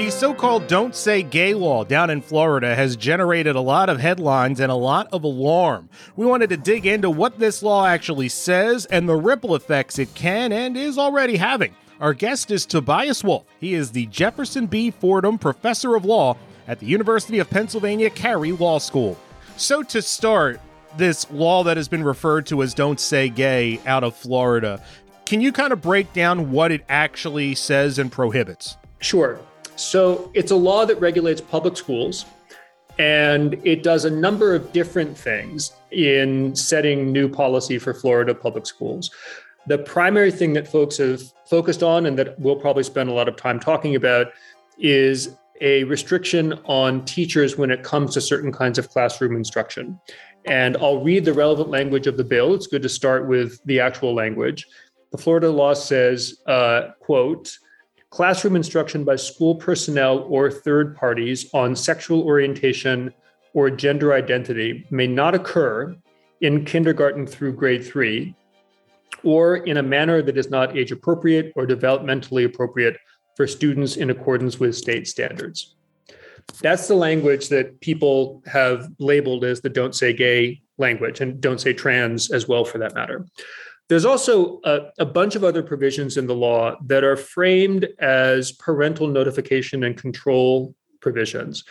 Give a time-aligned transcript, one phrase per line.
[0.00, 4.00] The so called Don't Say Gay law down in Florida has generated a lot of
[4.00, 5.90] headlines and a lot of alarm.
[6.16, 10.14] We wanted to dig into what this law actually says and the ripple effects it
[10.14, 11.76] can and is already having.
[12.00, 13.44] Our guest is Tobias Wolff.
[13.60, 14.90] He is the Jefferson B.
[14.90, 19.18] Fordham Professor of Law at the University of Pennsylvania Carey Law School.
[19.58, 20.62] So, to start,
[20.96, 24.82] this law that has been referred to as Don't Say Gay out of Florida,
[25.26, 28.78] can you kind of break down what it actually says and prohibits?
[29.00, 29.38] Sure.
[29.76, 32.24] So it's a law that regulates public schools,
[32.98, 38.66] and it does a number of different things in setting new policy for Florida public
[38.66, 39.10] schools.
[39.66, 43.28] The primary thing that folks have focused on, and that we'll probably spend a lot
[43.28, 44.28] of time talking about,
[44.78, 50.00] is a restriction on teachers when it comes to certain kinds of classroom instruction.
[50.46, 52.54] And I'll read the relevant language of the bill.
[52.54, 54.66] It's good to start with the actual language.
[55.12, 57.58] The Florida law says, uh, quote,
[58.10, 63.12] classroom instruction by school personnel or third parties on sexual orientation
[63.54, 65.96] or gender identity may not occur
[66.40, 68.34] in kindergarten through grade three
[69.22, 72.96] or in a manner that is not age appropriate or developmentally appropriate
[73.36, 75.76] for students in accordance with state standards.
[76.62, 81.60] That's the language that people have labeled as the don't say gay language and don't
[81.60, 83.26] say trans as well, for that matter.
[83.90, 88.52] There's also a, a, bunch of other provisions in the law that are framed as
[88.52, 91.64] parental notification and control provisions.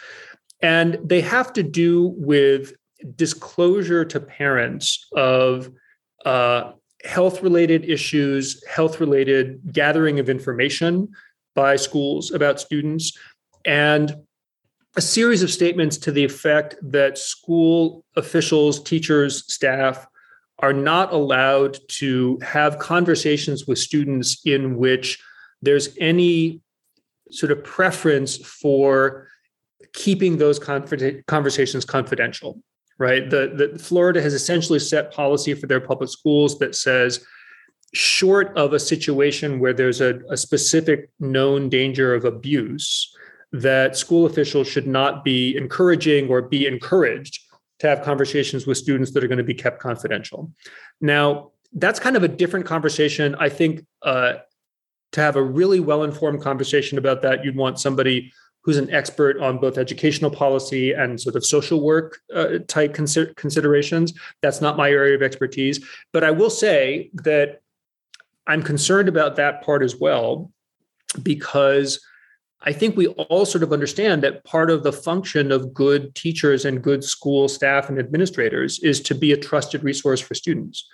[0.61, 2.73] And they have to do with
[3.15, 5.71] disclosure to parents of
[6.25, 6.73] uh,
[7.05, 11.07] health related issues, health related gathering of information
[11.55, 13.17] by schools about students,
[13.63, 14.13] and
[14.97, 20.05] a series of statements to the effect that school officials, teachers, staff
[20.61, 25.21] are not allowed to have conversations with students in which
[25.61, 26.61] there's any
[27.31, 29.27] sort of preference for
[29.93, 32.61] keeping those conversations confidential
[32.99, 33.29] right?
[33.29, 37.25] The, the florida has essentially set policy for their public schools that says
[37.93, 43.11] short of a situation where there's a, a specific known danger of abuse
[43.51, 47.48] that school officials should not be encouraging or be encouraged
[47.79, 50.51] to have conversations with students that are going to be kept confidential.
[51.01, 53.35] Now, that's kind of a different conversation.
[53.35, 54.33] I think uh,
[55.11, 58.31] to have a really well informed conversation about that, you'd want somebody
[58.63, 63.33] who's an expert on both educational policy and sort of social work uh, type consider-
[63.35, 64.13] considerations.
[64.41, 65.79] That's not my area of expertise.
[66.11, 67.61] But I will say that
[68.45, 70.51] I'm concerned about that part as well,
[71.23, 72.05] because
[72.61, 76.65] I think we all sort of understand that part of the function of good teachers
[76.65, 80.87] and good school staff and administrators is to be a trusted resource for students.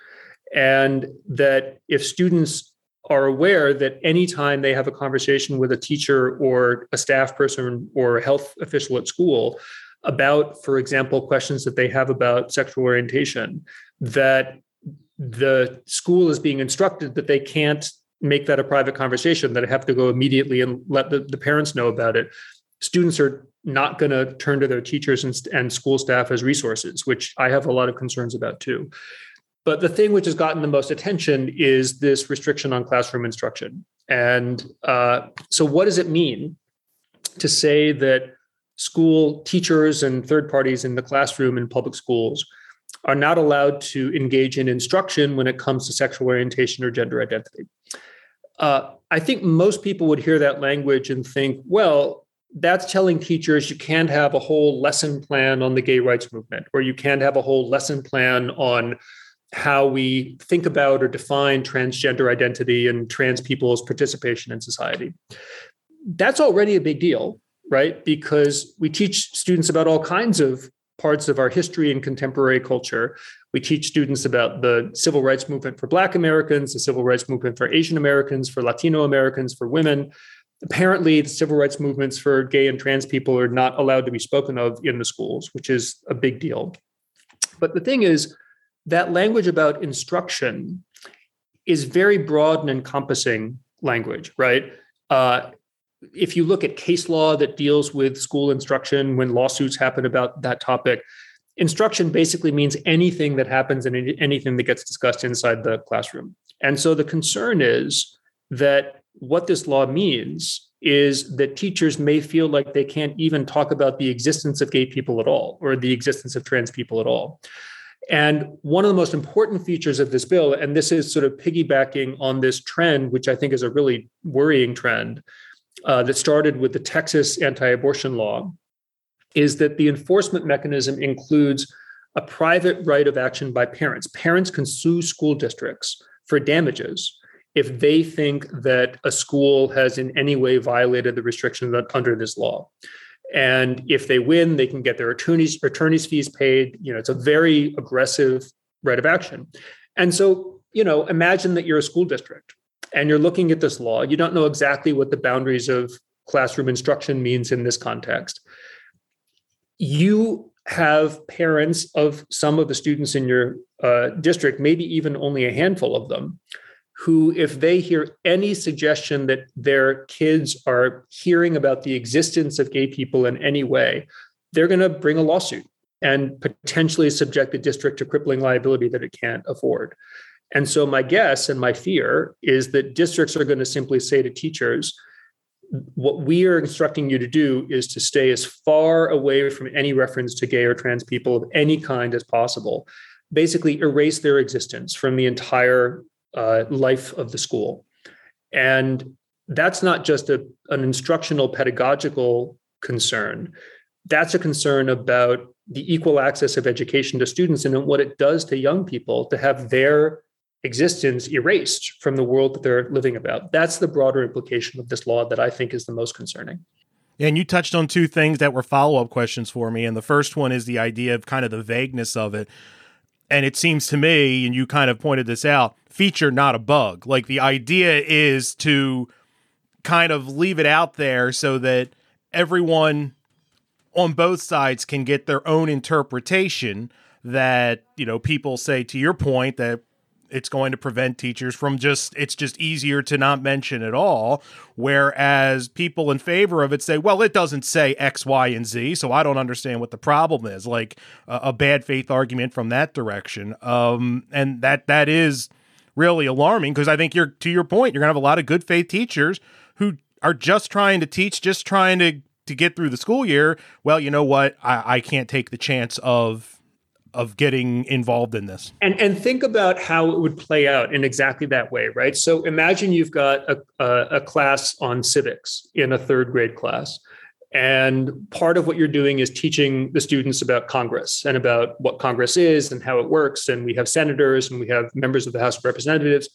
[0.54, 2.72] And that if students
[3.10, 7.90] are aware that anytime they have a conversation with a teacher or a staff person
[7.96, 9.60] or a health official at school
[10.04, 13.66] about, for example, questions that they have about sexual orientation,
[14.00, 14.60] that
[15.18, 19.68] the school is being instructed that they can't make that a private conversation that I
[19.68, 22.30] have to go immediately and let the, the parents know about it.
[22.82, 27.06] Students are not going to turn to their teachers and, and school staff as resources,
[27.06, 28.90] which I have a lot of concerns about too.
[29.66, 33.84] But the thing which has gotten the most attention is this restriction on classroom instruction.
[34.08, 36.56] And uh, so, what does it mean
[37.40, 38.34] to say that
[38.76, 42.46] school teachers and third parties in the classroom in public schools
[43.06, 47.22] are not allowed to engage in instruction when it comes to sexual orientation or gender
[47.22, 47.66] identity?
[48.60, 52.26] Uh, I think most people would hear that language and think, well,
[52.58, 56.66] that's telling teachers you can't have a whole lesson plan on the gay rights movement,
[56.74, 58.96] or you can't have a whole lesson plan on
[59.54, 65.14] how we think about or define transgender identity and trans people's participation in society.
[66.06, 68.04] That's already a big deal, right?
[68.04, 73.18] Because we teach students about all kinds of parts of our history and contemporary culture.
[73.54, 77.58] We teach students about the civil rights movement for Black Americans, the civil rights movement
[77.58, 80.12] for Asian Americans, for Latino Americans, for women.
[80.64, 84.20] Apparently, the civil rights movements for gay and trans people are not allowed to be
[84.20, 86.74] spoken of in the schools, which is a big deal.
[87.60, 88.36] But the thing is,
[88.86, 90.84] that language about instruction
[91.66, 94.72] is very broad and encompassing language, right?
[95.10, 95.52] Uh,
[96.14, 100.42] if you look at case law that deals with school instruction when lawsuits happen about
[100.42, 101.02] that topic,
[101.58, 106.36] instruction basically means anything that happens and anything that gets discussed inside the classroom.
[106.62, 108.18] And so the concern is
[108.52, 113.72] that what this law means is that teachers may feel like they can't even talk
[113.72, 117.08] about the existence of gay people at all or the existence of trans people at
[117.08, 117.40] all.
[118.10, 121.34] And one of the most important features of this bill, and this is sort of
[121.38, 125.24] piggybacking on this trend, which I think is a really worrying trend
[125.86, 128.52] uh, that started with the Texas anti abortion law,
[129.36, 131.72] is that the enforcement mechanism includes
[132.16, 134.08] a private right of action by parents.
[134.08, 137.18] Parents can sue school districts for damages
[137.54, 142.38] if they think that a school has in any way violated the restrictions under this
[142.38, 142.70] law.
[143.34, 146.78] And if they win, they can get their attorneys attorneys fees paid.
[146.82, 148.46] You know, it's a very aggressive
[148.84, 149.48] right of action.
[149.98, 152.54] And so, you know, imagine that you're a school district
[152.94, 154.02] and you're looking at this law.
[154.02, 155.92] You don't know exactly what the boundaries of
[156.28, 158.42] classroom instruction means in this context.
[159.78, 165.46] You have parents of some of the students in your uh, district, maybe even only
[165.46, 166.40] a handful of them,
[166.98, 172.72] who, if they hear any suggestion that their kids are hearing about the existence of
[172.72, 174.08] gay people in any way,
[174.54, 175.66] they're going to bring a lawsuit
[176.02, 179.94] and potentially subject the district to crippling liability that it can't afford.
[180.54, 184.22] And so, my guess and my fear is that districts are going to simply say
[184.22, 184.98] to teachers,
[185.96, 189.94] what we are instructing you to do is to stay as far away from any
[189.94, 192.88] reference to gay or trans people of any kind as possible.
[193.34, 196.04] Basically, erase their existence from the entire
[196.36, 197.86] uh, life of the school.
[198.54, 199.16] And
[199.48, 203.54] that's not just a, an instructional pedagogical concern,
[204.08, 208.46] that's a concern about the equal access of education to students and what it does
[208.46, 210.22] to young people to have their
[210.66, 213.52] existence erased from the world that they're living about.
[213.52, 216.66] That's the broader implication of this law that I think is the most concerning.
[217.20, 219.86] and you touched on two things that were follow up questions for me.
[219.86, 222.50] And the first one is the idea of kind of the vagueness of it.
[223.30, 226.60] And it seems to me, and you kind of pointed this out, feature, not a
[226.60, 227.08] bug.
[227.08, 229.08] Like the idea is to
[229.84, 231.90] kind of leave it out there so that
[232.34, 233.16] everyone
[233.94, 236.92] on both sides can get their own interpretation
[237.24, 239.82] that, you know, people say to your point that
[240.30, 244.42] it's going to prevent teachers from just it's just easier to not mention at all
[244.76, 248.96] whereas people in favor of it say well it doesn't say x y and z
[248.96, 252.94] so i don't understand what the problem is like a, bad faith argument from that
[252.94, 255.50] direction um, and that that is
[255.96, 258.46] really alarming because I think you're to your point, you're gonna have a lot of
[258.46, 259.40] good faith teachers
[259.76, 263.58] who are just trying to teach, just trying to to get through the school year.
[263.84, 264.56] Well, you know what?
[264.62, 266.55] I, I can't take the chance of
[267.16, 268.74] of getting involved in this.
[268.82, 272.16] And and think about how it would play out in exactly that way, right?
[272.16, 277.00] So imagine you've got a, a, a class on civics in a third grade class.
[277.54, 282.00] And part of what you're doing is teaching the students about Congress and about what
[282.00, 283.48] Congress is and how it works.
[283.48, 286.28] And we have senators and we have members of the House of Representatives.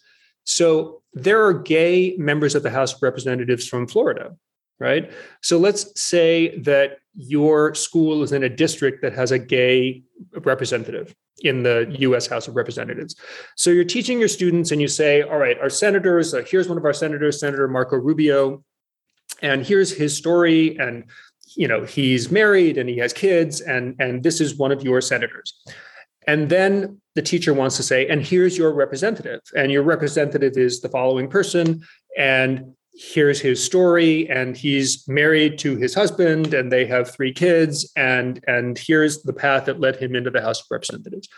[0.44, 4.34] So there are gay members of the House of Representatives from Florida,
[4.80, 5.12] right?
[5.42, 10.02] So let's say that your school is in a district that has a gay
[10.44, 13.14] representative in the US House of Representatives.
[13.56, 16.78] So you're teaching your students and you say, all right, our senators, uh, here's one
[16.78, 18.64] of our senators, Senator Marco Rubio
[19.42, 21.04] and here's his story and
[21.56, 25.00] you know he's married and he has kids and and this is one of your
[25.00, 25.62] senators
[26.26, 30.80] and then the teacher wants to say and here's your representative and your representative is
[30.80, 31.82] the following person
[32.16, 37.90] and here's his story and he's married to his husband and they have three kids
[37.96, 41.28] and and here's the path that led him into the house of representatives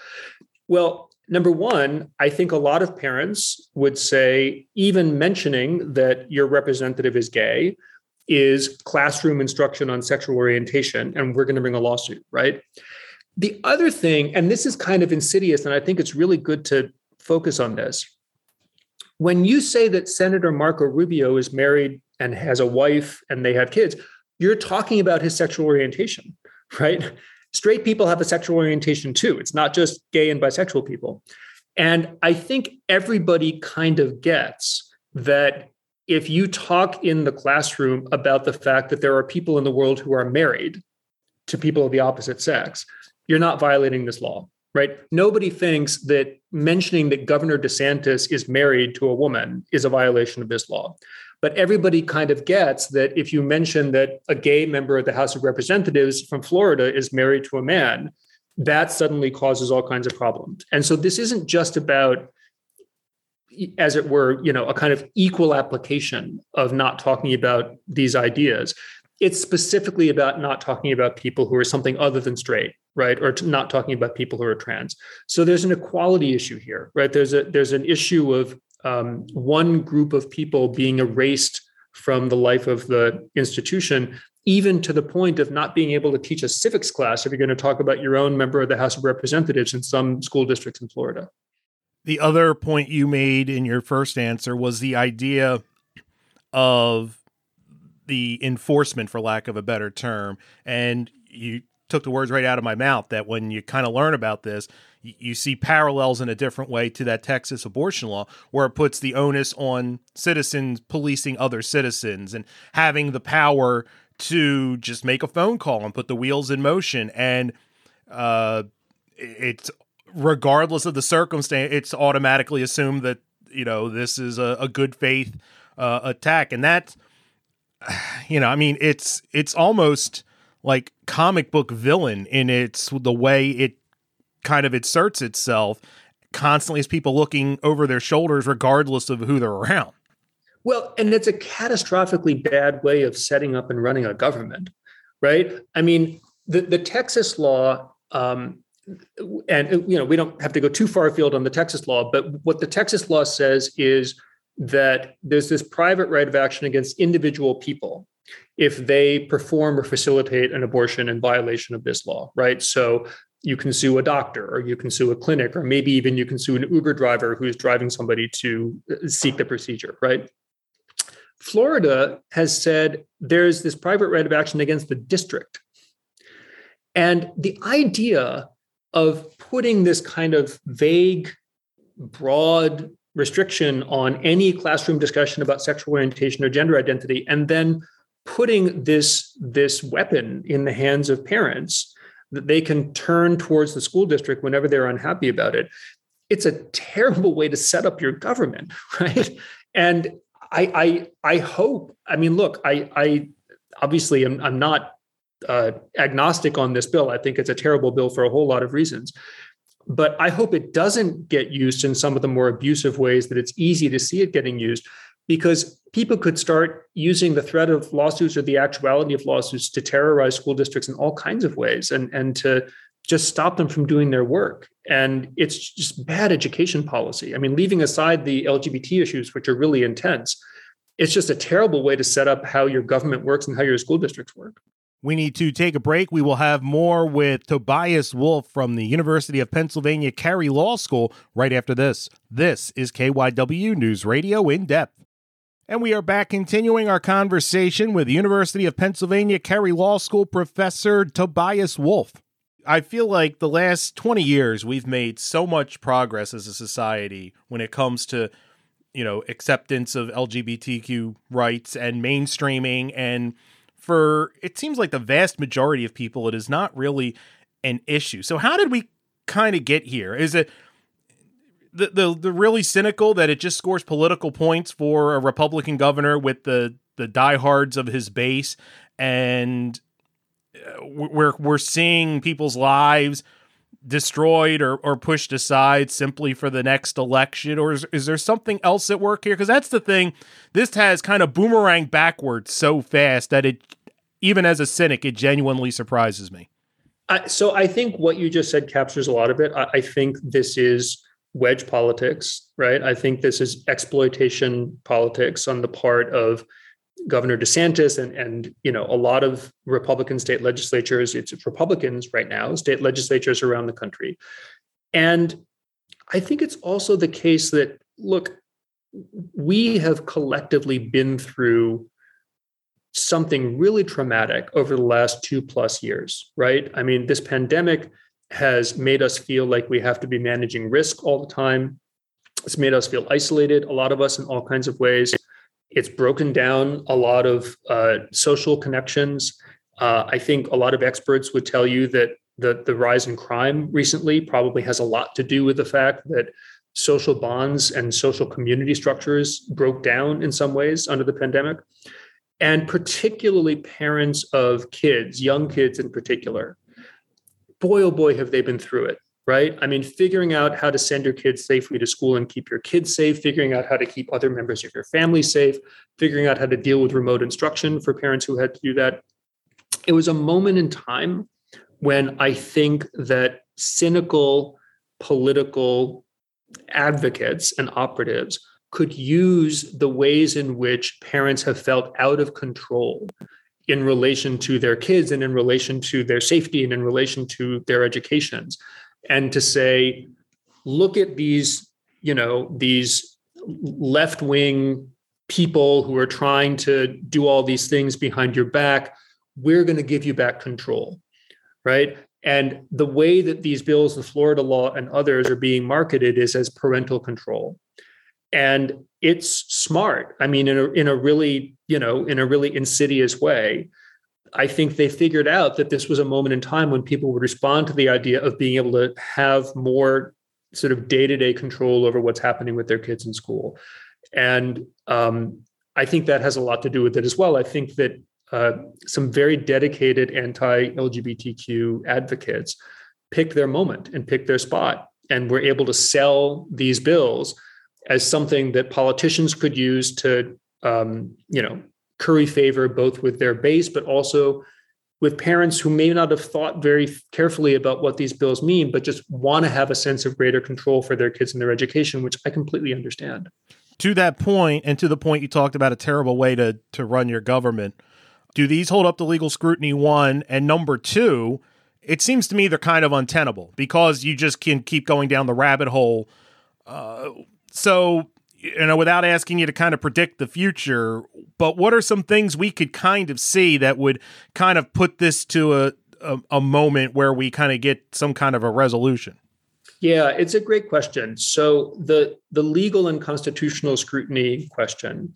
[0.67, 6.47] well number one i think a lot of parents would say even mentioning that your
[6.47, 7.77] representative is gay
[8.29, 12.63] is classroom instruction on sexual orientation, and we're going to bring a lawsuit, right?
[13.37, 16.65] The other thing, and this is kind of insidious, and I think it's really good
[16.67, 18.09] to focus on this.
[19.23, 23.55] When you say that Senator Marco Rubio is married and has a wife and they
[23.55, 23.95] have kids,
[24.41, 26.37] you're talking about his sexual orientation,
[26.81, 27.13] right?
[27.53, 29.39] Straight people have a sexual orientation too.
[29.39, 31.23] It's not just gay and bisexual people.
[31.77, 35.69] And I think everybody kind of gets that
[36.09, 39.71] if you talk in the classroom about the fact that there are people in the
[39.71, 40.83] world who are married
[41.47, 42.85] to people of the opposite sex,
[43.29, 44.99] you're not violating this law, right?
[45.11, 50.43] Nobody thinks that mentioning that Governor DeSantis is married to a woman is a violation
[50.43, 50.97] of this law.
[51.41, 55.13] But everybody kind of gets that if you mention that a gay member of the
[55.13, 58.13] House of Representatives from Florida is married to a man,
[58.57, 60.65] that suddenly causes all kinds of problems.
[60.73, 62.29] And so this isn't just about
[63.77, 68.17] as it were, you know, a kind of equal application of not talking about these
[68.17, 68.75] ideas.
[69.21, 73.21] It's specifically about not talking about people who are something other than straight right?
[73.23, 74.97] Or not talking about people who are trans.
[75.27, 77.13] So there's an equality issue here, right?
[77.13, 81.61] There's a there's an issue of um, one group of people being erased
[81.93, 86.19] from the life of the institution, even to the point of not being able to
[86.19, 88.77] teach a civics class if you're going to talk about your own member of the
[88.77, 91.29] House of Representatives in some school districts in Florida.
[92.05, 95.63] The other point you made in your first answer was the idea
[96.53, 97.19] of
[98.07, 100.39] the enforcement, for lack of a better term.
[100.65, 103.93] And you took the words right out of my mouth that when you kind of
[103.93, 104.67] learn about this,
[105.03, 108.99] you see parallels in a different way to that Texas abortion law, where it puts
[108.99, 113.85] the onus on citizens policing other citizens and having the power
[114.17, 117.11] to just make a phone call and put the wheels in motion.
[117.11, 117.53] And
[118.11, 118.63] uh,
[119.19, 119.71] it's
[120.15, 123.19] regardless of the circumstance, it's automatically assumed that
[123.51, 125.37] you know this is a, a good faith
[125.77, 126.97] uh, attack, and that
[128.29, 130.25] you know, I mean, it's it's almost
[130.63, 133.79] like comic book villain in its the way it
[134.45, 135.81] kind of inserts itself
[136.33, 139.93] constantly as people looking over their shoulders regardless of who they're around.
[140.65, 144.71] Well, and it's a catastrophically bad way of setting up and running a government,
[145.21, 145.53] right?
[145.75, 148.61] I mean, the, the Texas law, um,
[149.49, 152.11] and you know, we don't have to go too far afield on the Texas law,
[152.11, 154.21] but what the Texas law says is
[154.57, 158.07] that there's this private right of action against individual people
[158.57, 162.63] if they perform or facilitate an abortion in violation of this law, right?
[162.63, 163.07] So
[163.43, 166.25] you can sue a doctor or you can sue a clinic or maybe even you
[166.25, 170.31] can sue an Uber driver who's driving somebody to uh, seek the procedure, right?
[171.41, 175.61] Florida has said there's this private right of action against the district.
[176.95, 178.49] And the idea
[178.93, 181.31] of putting this kind of vague,
[181.97, 187.83] broad restriction on any classroom discussion about sexual orientation or gender identity and then
[188.25, 191.95] putting this this weapon in the hands of parents
[192.31, 195.69] that they can turn towards the school district whenever they're unhappy about it.
[196.31, 199.37] It's a terrible way to set up your government right?
[199.75, 200.13] And
[200.53, 203.29] i i i hope i mean look i i
[203.81, 204.93] obviously am i'm not
[205.49, 207.11] uh, agnostic on this bill.
[207.11, 209.13] I think it's a terrible bill for a whole lot of reasons.
[209.89, 213.39] But i hope it doesn't get used in some of the more abusive ways that
[213.39, 214.87] it's easy to see it getting used
[215.29, 219.81] because people could start using the threat of lawsuits or the actuality of lawsuits to
[219.81, 222.67] terrorize school districts in all kinds of ways and, and to
[223.07, 224.69] just stop them from doing their work.
[224.89, 227.35] And it's just bad education policy.
[227.35, 230.43] I mean, leaving aside the LGBT issues, which are really intense,
[230.99, 233.79] it's just a terrible way to set up how your government works and how your
[233.79, 234.61] school districts work.
[235.05, 236.13] We need to take a break.
[236.13, 241.13] We will have more with Tobias Wolff from the University of Pennsylvania Carey Law School
[241.35, 242.09] right after this.
[242.31, 244.95] This is KYW News Radio in depth.
[245.73, 251.07] And we are back continuing our conversation with University of Pennsylvania Carey Law School professor
[251.07, 252.13] Tobias Wolff.
[252.67, 257.33] I feel like the last 20 years we've made so much progress as a society
[257.49, 258.29] when it comes to
[258.93, 263.33] you know acceptance of LGBTQ rights and mainstreaming and
[263.75, 267.17] for it seems like the vast majority of people it is not really
[267.65, 268.21] an issue.
[268.21, 268.91] So how did we
[269.27, 270.15] kind of get here?
[270.15, 270.51] Is it
[271.73, 276.19] the, the the really cynical that it just scores political points for a Republican governor
[276.19, 278.57] with the the diehards of his base,
[278.99, 279.81] and
[280.55, 283.23] uh, we're we're seeing people's lives
[283.87, 287.59] destroyed or, or pushed aside simply for the next election.
[287.59, 289.35] Or is, is there something else at work here?
[289.35, 290.13] Because that's the thing.
[290.53, 293.77] This has kind of boomerang backwards so fast that it
[294.21, 296.49] even as a cynic it genuinely surprises me.
[297.09, 299.53] I, so i think what you just said captures a lot of it.
[299.57, 301.03] I, I think this is
[301.35, 302.83] wedge politics, right?
[302.83, 306.45] I think this is exploitation politics on the part of
[307.09, 311.15] Governor DeSantis and and you know a lot of Republican state legislatures.
[311.15, 314.19] It's Republicans right now, state legislatures around the country,
[314.93, 315.35] and
[316.13, 318.37] I think it's also the case that look,
[319.35, 321.89] we have collectively been through
[322.93, 326.71] something really traumatic over the last two plus years, right?
[326.75, 327.91] I mean, this pandemic
[328.33, 331.79] has made us feel like we have to be managing risk all the time.
[332.45, 335.15] It's made us feel isolated, a lot of us in all kinds of ways.
[335.71, 339.39] It's broken down a lot of uh, social connections.
[339.79, 343.17] Uh, I think a lot of experts would tell you that the, the rise in
[343.17, 346.33] crime recently probably has a lot to do with the fact that
[346.75, 351.59] social bonds and social community structures broke down in some ways under the pandemic.
[352.41, 356.57] And particularly parents of kids, young kids in particular,
[357.63, 359.57] boy, oh boy, have they been through it, right?
[359.63, 362.59] I mean, figuring out how to send your kids safely to school and keep your
[362.59, 365.57] kids safe, figuring out how to keep other members of your family safe,
[365.99, 369.01] figuring out how to deal with remote instruction for parents who had to do that.
[369.87, 371.29] It was a moment in time
[371.79, 374.59] when I think that cynical
[375.01, 376.05] political
[376.69, 378.39] advocates and operatives
[378.73, 383.07] could use the ways in which parents have felt out of control
[383.73, 387.61] in relation to their kids and in relation to their safety and in relation to
[387.67, 388.59] their educations.
[389.09, 390.09] And to say
[390.65, 391.69] look at these
[392.01, 393.17] you know these
[393.97, 394.89] left wing
[395.29, 396.75] people who are trying to
[397.09, 398.95] do all these things behind your back
[399.37, 401.01] we're going to give you back control
[401.65, 401.97] right?
[402.25, 406.35] And the way that these bills the florida law and others are being marketed is
[406.35, 407.59] as parental control.
[408.33, 410.17] And it's smart.
[410.21, 413.69] I mean in a, in a really you know in a really insidious way.
[414.35, 417.21] I think they figured out that this was a moment in time when people would
[417.21, 420.15] respond to the idea of being able to have more
[420.55, 423.59] sort of day-to-day control over what's happening with their kids in school.
[424.15, 425.43] And um,
[425.77, 427.37] i think that has a lot to do with it as well.
[427.37, 428.53] I think that uh,
[428.87, 432.57] some very dedicated anti-lgbtq advocates
[433.11, 437.39] picked their moment and picked their spot and were able to sell these bills
[437.89, 441.63] as something that politicians could use to, um, you know,
[441.99, 444.45] curry favor both with their base, but also
[445.01, 448.85] with parents who may not have thought very carefully about what these bills mean, but
[448.85, 452.03] just want to have a sense of greater control for their kids and their education,
[452.03, 453.29] which I completely understand.
[453.79, 456.85] To that point, and to the point you talked about a terrible way to to
[456.85, 457.75] run your government,
[458.33, 459.73] do these hold up to legal scrutiny?
[459.73, 461.41] One and number two,
[461.83, 465.27] it seems to me they're kind of untenable because you just can keep going down
[465.27, 466.09] the rabbit hole.
[466.65, 467.11] Uh,
[467.53, 471.03] so you know without asking you to kind of predict the future
[471.39, 474.01] but what are some things we could kind of see that would
[474.35, 478.13] kind of put this to a a, a moment where we kind of get some
[478.13, 479.17] kind of a resolution?
[479.81, 481.17] Yeah it's a great question.
[481.17, 485.15] So the the legal and constitutional scrutiny question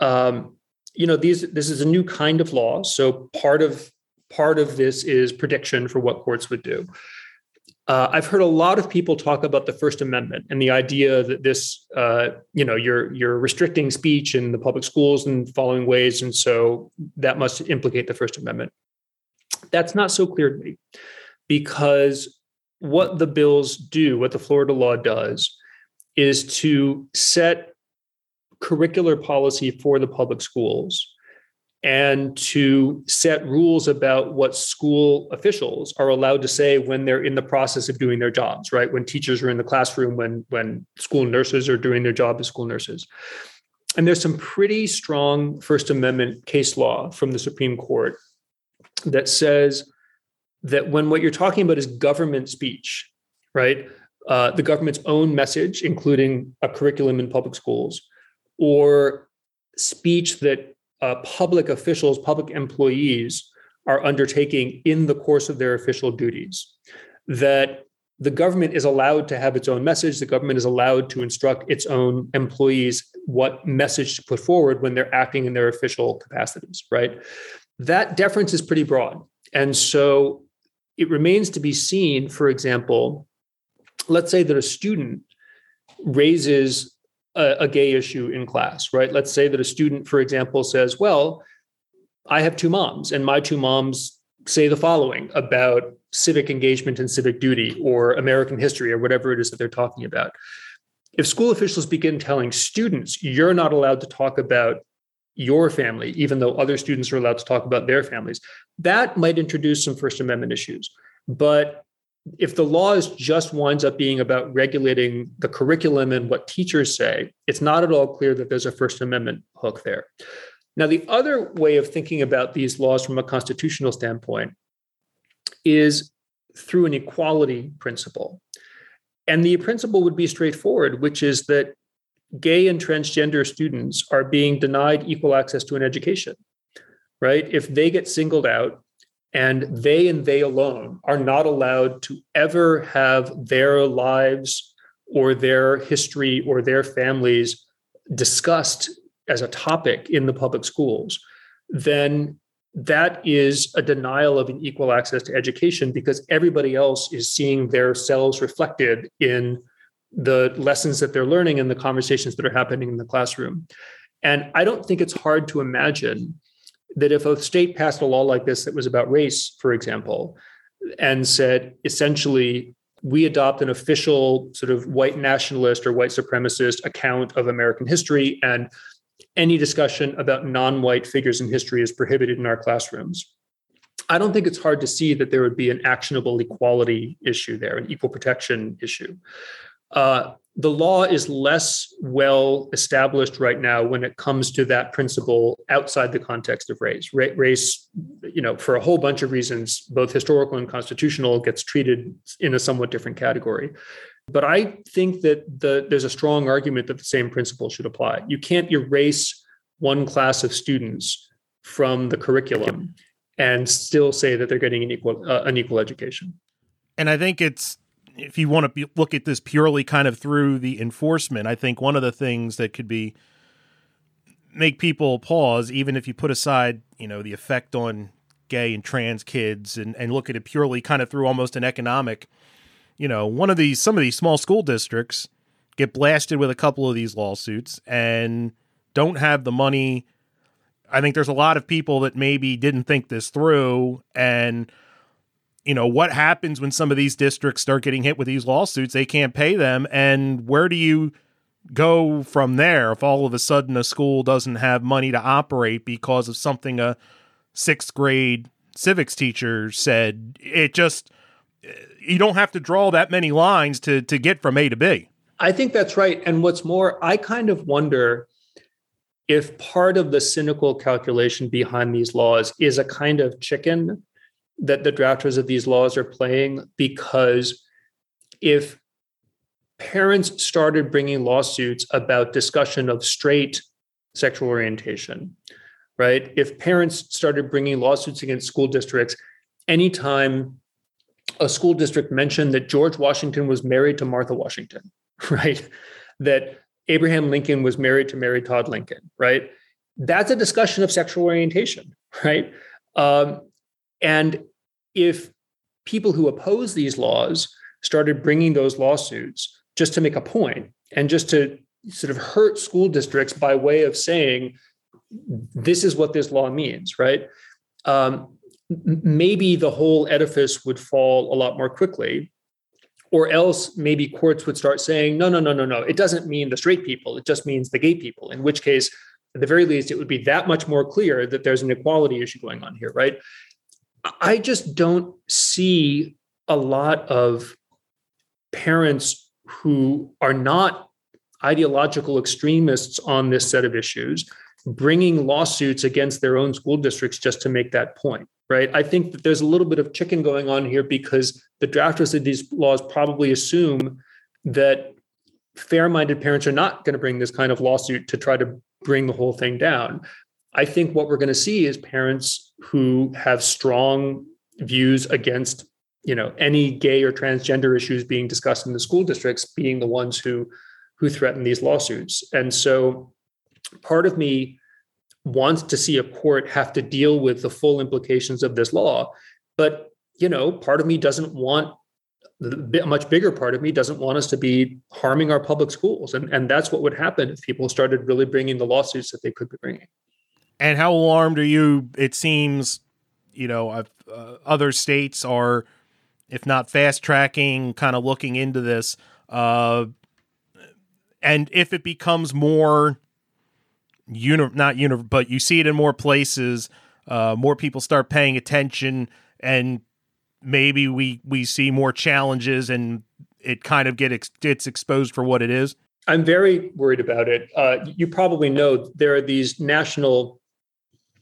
[0.00, 0.56] um,
[0.94, 2.82] you know these this is a new kind of law.
[2.82, 3.90] So part of
[4.30, 6.86] part of this is prediction for what courts would do
[7.86, 11.22] uh, I've heard a lot of people talk about the First Amendment and the idea
[11.22, 15.84] that this, uh, you know, you're you're restricting speech in the public schools in following
[15.84, 18.72] ways, and so that must implicate the First Amendment.
[19.70, 20.76] That's not so clear to me,
[21.46, 22.40] because
[22.78, 25.54] what the bills do, what the Florida law does,
[26.16, 27.74] is to set
[28.60, 31.13] curricular policy for the public schools
[31.84, 37.34] and to set rules about what school officials are allowed to say when they're in
[37.34, 38.90] the process of doing their jobs right?
[38.90, 42.48] When teachers are in the classroom when when school nurses are doing their job as
[42.48, 43.06] school nurses.
[43.96, 48.16] And there's some pretty strong first amendment case law from the supreme court
[49.04, 49.88] that says
[50.62, 53.10] that when what you're talking about is government speech
[53.54, 53.88] right
[54.26, 58.00] uh, the government's own message including a curriculum in public schools
[58.58, 59.28] or
[59.76, 60.73] speech that
[61.04, 63.50] uh, public officials, public employees
[63.86, 66.56] are undertaking in the course of their official duties.
[67.28, 67.84] That
[68.18, 70.18] the government is allowed to have its own message.
[70.18, 74.94] The government is allowed to instruct its own employees what message to put forward when
[74.94, 77.22] they're acting in their official capacities, right?
[77.78, 79.20] That deference is pretty broad.
[79.52, 80.44] And so
[80.96, 83.26] it remains to be seen, for example,
[84.08, 85.22] let's say that a student
[86.04, 86.93] raises
[87.34, 89.12] a, a gay issue in class, right?
[89.12, 91.42] Let's say that a student, for example, says, Well,
[92.28, 97.10] I have two moms, and my two moms say the following about civic engagement and
[97.10, 100.32] civic duty or American history or whatever it is that they're talking about.
[101.14, 104.84] If school officials begin telling students, you're not allowed to talk about
[105.34, 108.40] your family, even though other students are allowed to talk about their families,
[108.78, 110.90] that might introduce some First Amendment issues.
[111.26, 111.83] But
[112.38, 116.96] if the law is just winds up being about regulating the curriculum and what teachers
[116.96, 120.06] say, it's not at all clear that there's a First Amendment hook there.
[120.76, 124.54] Now, the other way of thinking about these laws from a constitutional standpoint
[125.64, 126.10] is
[126.56, 128.40] through an equality principle.
[129.26, 131.74] And the principle would be straightforward, which is that
[132.40, 136.34] gay and transgender students are being denied equal access to an education,
[137.20, 137.46] right?
[137.48, 138.83] If they get singled out
[139.34, 144.74] and they and they alone are not allowed to ever have their lives
[145.12, 147.66] or their history or their families
[148.14, 148.88] discussed
[149.28, 151.18] as a topic in the public schools,
[151.68, 152.38] then
[152.74, 157.68] that is a denial of an equal access to education because everybody else is seeing
[157.68, 159.62] their selves reflected in
[160.12, 163.66] the lessons that they're learning and the conversations that are happening in the classroom.
[164.22, 166.40] And I don't think it's hard to imagine
[166.96, 170.36] that if a state passed a law like this that was about race, for example,
[170.98, 177.36] and said essentially, we adopt an official sort of white nationalist or white supremacist account
[177.36, 178.70] of American history, and
[179.36, 183.34] any discussion about non white figures in history is prohibited in our classrooms.
[184.08, 187.56] I don't think it's hard to see that there would be an actionable equality issue
[187.56, 189.16] there, an equal protection issue.
[189.90, 195.58] Uh, the law is less well established right now when it comes to that principle
[195.68, 197.10] outside the context of race.
[197.12, 197.88] Ra- race,
[198.22, 202.54] you know, for a whole bunch of reasons, both historical and constitutional, gets treated in
[202.54, 203.70] a somewhat different category.
[204.28, 208.22] But I think that the, there's a strong argument that the same principle should apply.
[208.28, 209.44] You can't erase
[209.80, 211.28] one class of students
[211.62, 212.94] from the curriculum
[213.38, 216.34] and still say that they're getting an equal uh, an equal education.
[216.96, 217.76] And I think it's
[218.16, 221.80] if you want to look at this purely kind of through the enforcement, I think
[221.80, 223.14] one of the things that could be
[224.54, 228.10] make people pause, even if you put aside, you know, the effect on
[228.48, 231.64] gay and trans kids and, and look at it purely kind of through almost an
[231.64, 232.28] economic,
[232.96, 235.28] you know, one of these, some of these small school districts
[235.76, 238.52] get blasted with a couple of these lawsuits and
[238.92, 240.06] don't have the money.
[240.90, 244.70] I think there's a lot of people that maybe didn't think this through and
[245.64, 248.92] you know what happens when some of these districts start getting hit with these lawsuits?
[248.92, 249.86] They can't pay them.
[249.90, 251.12] And where do you
[251.72, 255.84] go from there if all of a sudden a school doesn't have money to operate
[255.84, 256.96] because of something a
[257.54, 260.38] sixth grade civics teacher said?
[260.40, 261.10] It just
[261.62, 264.76] eh, you don't have to draw that many lines to to get from a to
[264.76, 265.08] b.
[265.38, 266.22] I think that's right.
[266.26, 268.28] And what's more i kind of wonder
[269.26, 274.02] if part of the cynical calculation behind these laws is a kind of chicken
[274.58, 277.64] that the drafters of these laws are playing because
[278.40, 278.78] if
[279.78, 283.62] parents started bringing lawsuits about discussion of straight
[284.14, 285.36] sexual orientation
[285.96, 286.32] right?
[286.36, 289.16] If parents started bringing lawsuits against school districts
[289.68, 290.58] anytime
[291.40, 294.82] a school district mentioned that george washington was married to martha washington
[295.30, 295.66] right?
[296.20, 299.50] That abraham lincoln was married to mary todd lincoln right?
[299.96, 302.52] That's a discussion of sexual orientation right?
[302.96, 303.40] Um,
[304.04, 304.44] and
[304.94, 305.30] if
[305.86, 311.10] people who oppose these laws started bringing those lawsuits just to make a point and
[311.10, 314.56] just to sort of hurt school districts by way of saying,
[315.54, 317.28] this is what this law means, right?
[317.84, 318.38] Um,
[318.84, 322.30] maybe the whole edifice would fall a lot more quickly.
[323.12, 325.82] Or else maybe courts would start saying, no, no, no, no, no.
[325.82, 327.16] It doesn't mean the straight people.
[327.16, 328.90] It just means the gay people, in which case,
[329.36, 332.20] at the very least, it would be that much more clear that there's an equality
[332.20, 333.18] issue going on here, right?
[334.20, 336.16] I just don't see
[336.48, 337.56] a lot of
[338.52, 340.90] parents who are not
[341.42, 344.28] ideological extremists on this set of issues
[344.66, 348.70] bringing lawsuits against their own school districts just to make that point right?
[348.74, 352.14] I think that there's a little bit of chicken going on here because the drafters
[352.14, 353.98] of these laws probably assume
[354.44, 354.94] that
[355.56, 359.06] fair-minded parents are not going to bring this kind of lawsuit to try to bring
[359.06, 360.00] the whole thing down
[360.54, 364.26] I think what we're going to see is parents who have strong
[364.58, 365.64] views against
[366.04, 369.86] you know any gay or transgender issues being discussed in the school districts being the
[369.86, 370.48] ones who
[370.98, 372.22] who threaten these lawsuits.
[372.32, 373.12] And so
[373.82, 374.58] part of me
[375.24, 379.10] wants to see a court have to deal with the full implications of this law
[379.56, 379.88] but
[380.20, 381.74] you know part of me doesn't want
[382.42, 386.14] a much bigger part of me doesn't want us to be harming our public schools.
[386.14, 389.30] And, and that's what would happen if people started really bringing the lawsuits that they
[389.30, 389.86] could be bringing
[390.64, 391.90] and how alarmed are you?
[391.98, 392.80] It seems,
[393.34, 393.84] you know, uh,
[394.46, 395.66] other states are,
[396.30, 398.96] if not fast tracking, kind of looking into this.
[399.28, 399.86] Uh,
[401.20, 402.98] and if it becomes more,
[404.06, 406.70] uni- not uni- but you see it in more places,
[407.08, 409.82] uh, more people start paying attention, and
[410.42, 413.02] maybe we we see more challenges, and
[413.38, 415.76] it kind of get ex- gets exposed for what it is.
[416.06, 417.50] I'm very worried about it.
[417.54, 420.40] Uh, you probably know there are these national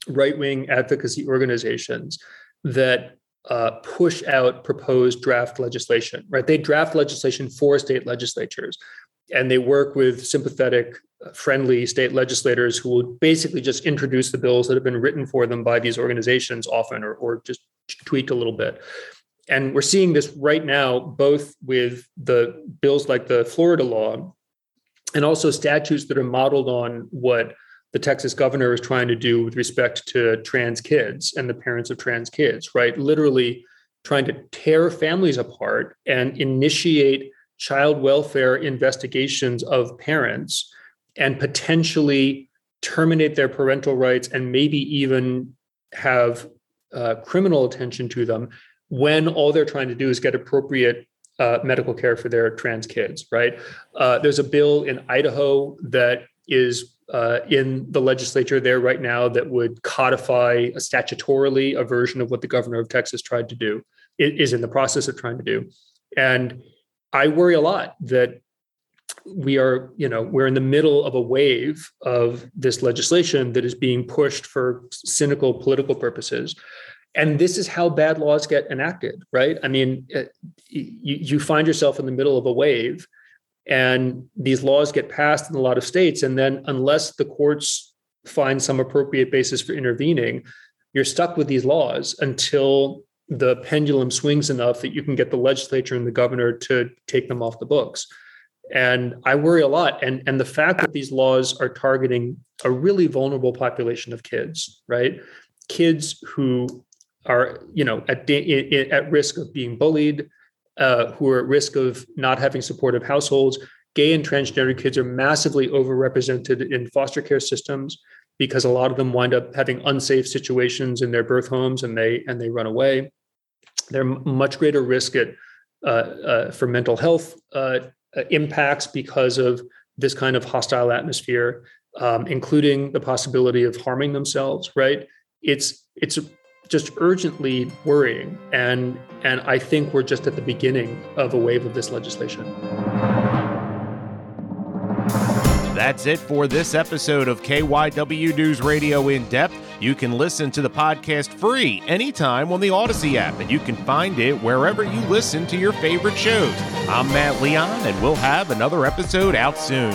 [0.08, 2.18] right wing advocacy organizations
[2.64, 3.16] that
[3.50, 6.46] uh, push out proposed draft legislation, right?
[6.46, 8.78] They draft legislation for state legislatures
[9.32, 14.38] and they work with sympathetic, uh, friendly state legislators who will basically just introduce the
[14.38, 17.60] bills that have been written for them by these organizations often or, or just
[18.04, 18.80] tweak a little bit.
[19.48, 24.34] And we're seeing this right now, both with the bills like the Florida law
[25.14, 27.54] and also statutes that are modeled on what
[27.92, 31.90] the Texas governor is trying to do with respect to trans kids and the parents
[31.90, 32.98] of trans kids, right?
[32.98, 33.64] Literally
[34.04, 40.72] trying to tear families apart and initiate child welfare investigations of parents
[41.16, 42.50] and potentially
[42.80, 45.54] terminate their parental rights and maybe even
[45.92, 46.48] have
[46.92, 48.48] uh, criminal attention to them
[48.88, 51.06] when all they're trying to do is get appropriate
[51.38, 53.58] uh, medical care for their trans kids, right?
[53.94, 59.28] Uh, there's a bill in Idaho that is uh, in the legislature there right now
[59.28, 63.54] that would codify a statutorily a version of what the governor of Texas tried to
[63.54, 63.82] do,
[64.18, 65.68] is in the process of trying to do.
[66.16, 66.62] And
[67.12, 68.40] I worry a lot that
[69.26, 73.64] we are, you know, we're in the middle of a wave of this legislation that
[73.64, 76.56] is being pushed for cynical political purposes.
[77.14, 79.58] And this is how bad laws get enacted, right?
[79.62, 80.08] I mean,
[80.68, 83.06] you, you find yourself in the middle of a wave
[83.66, 86.22] and these laws get passed in a lot of states.
[86.22, 87.94] And then, unless the courts
[88.26, 90.44] find some appropriate basis for intervening,
[90.92, 95.36] you're stuck with these laws until the pendulum swings enough that you can get the
[95.36, 98.06] legislature and the governor to take them off the books.
[98.74, 100.02] And I worry a lot.
[100.02, 104.82] And, and the fact that these laws are targeting a really vulnerable population of kids,
[104.88, 105.20] right?
[105.68, 106.84] Kids who
[107.26, 110.28] are, you know, at, at risk of being bullied,
[110.78, 113.58] uh, who are at risk of not having supportive households.
[113.94, 117.98] Gay and transgender kids are massively overrepresented in foster care systems
[118.38, 121.96] because a lot of them wind up having unsafe situations in their birth homes and
[121.96, 123.12] they and they run away.
[123.90, 125.34] They're much greater risk at
[125.84, 127.80] uh, uh, for mental health uh,
[128.16, 129.60] uh, impacts because of
[129.98, 131.64] this kind of hostile atmosphere,
[131.98, 134.70] um, including the possibility of harming themselves.
[134.74, 135.06] Right?
[135.42, 136.18] It's it's
[136.68, 138.38] just urgently worrying.
[138.52, 142.44] And, and I think we're just at the beginning of a wave of this legislation.
[145.74, 149.54] That's it for this episode of KYW News Radio In Depth.
[149.80, 153.74] You can listen to the podcast free anytime on the Odyssey app, and you can
[153.74, 156.54] find it wherever you listen to your favorite shows.
[156.88, 159.92] I'm Matt Leon, and we'll have another episode out soon.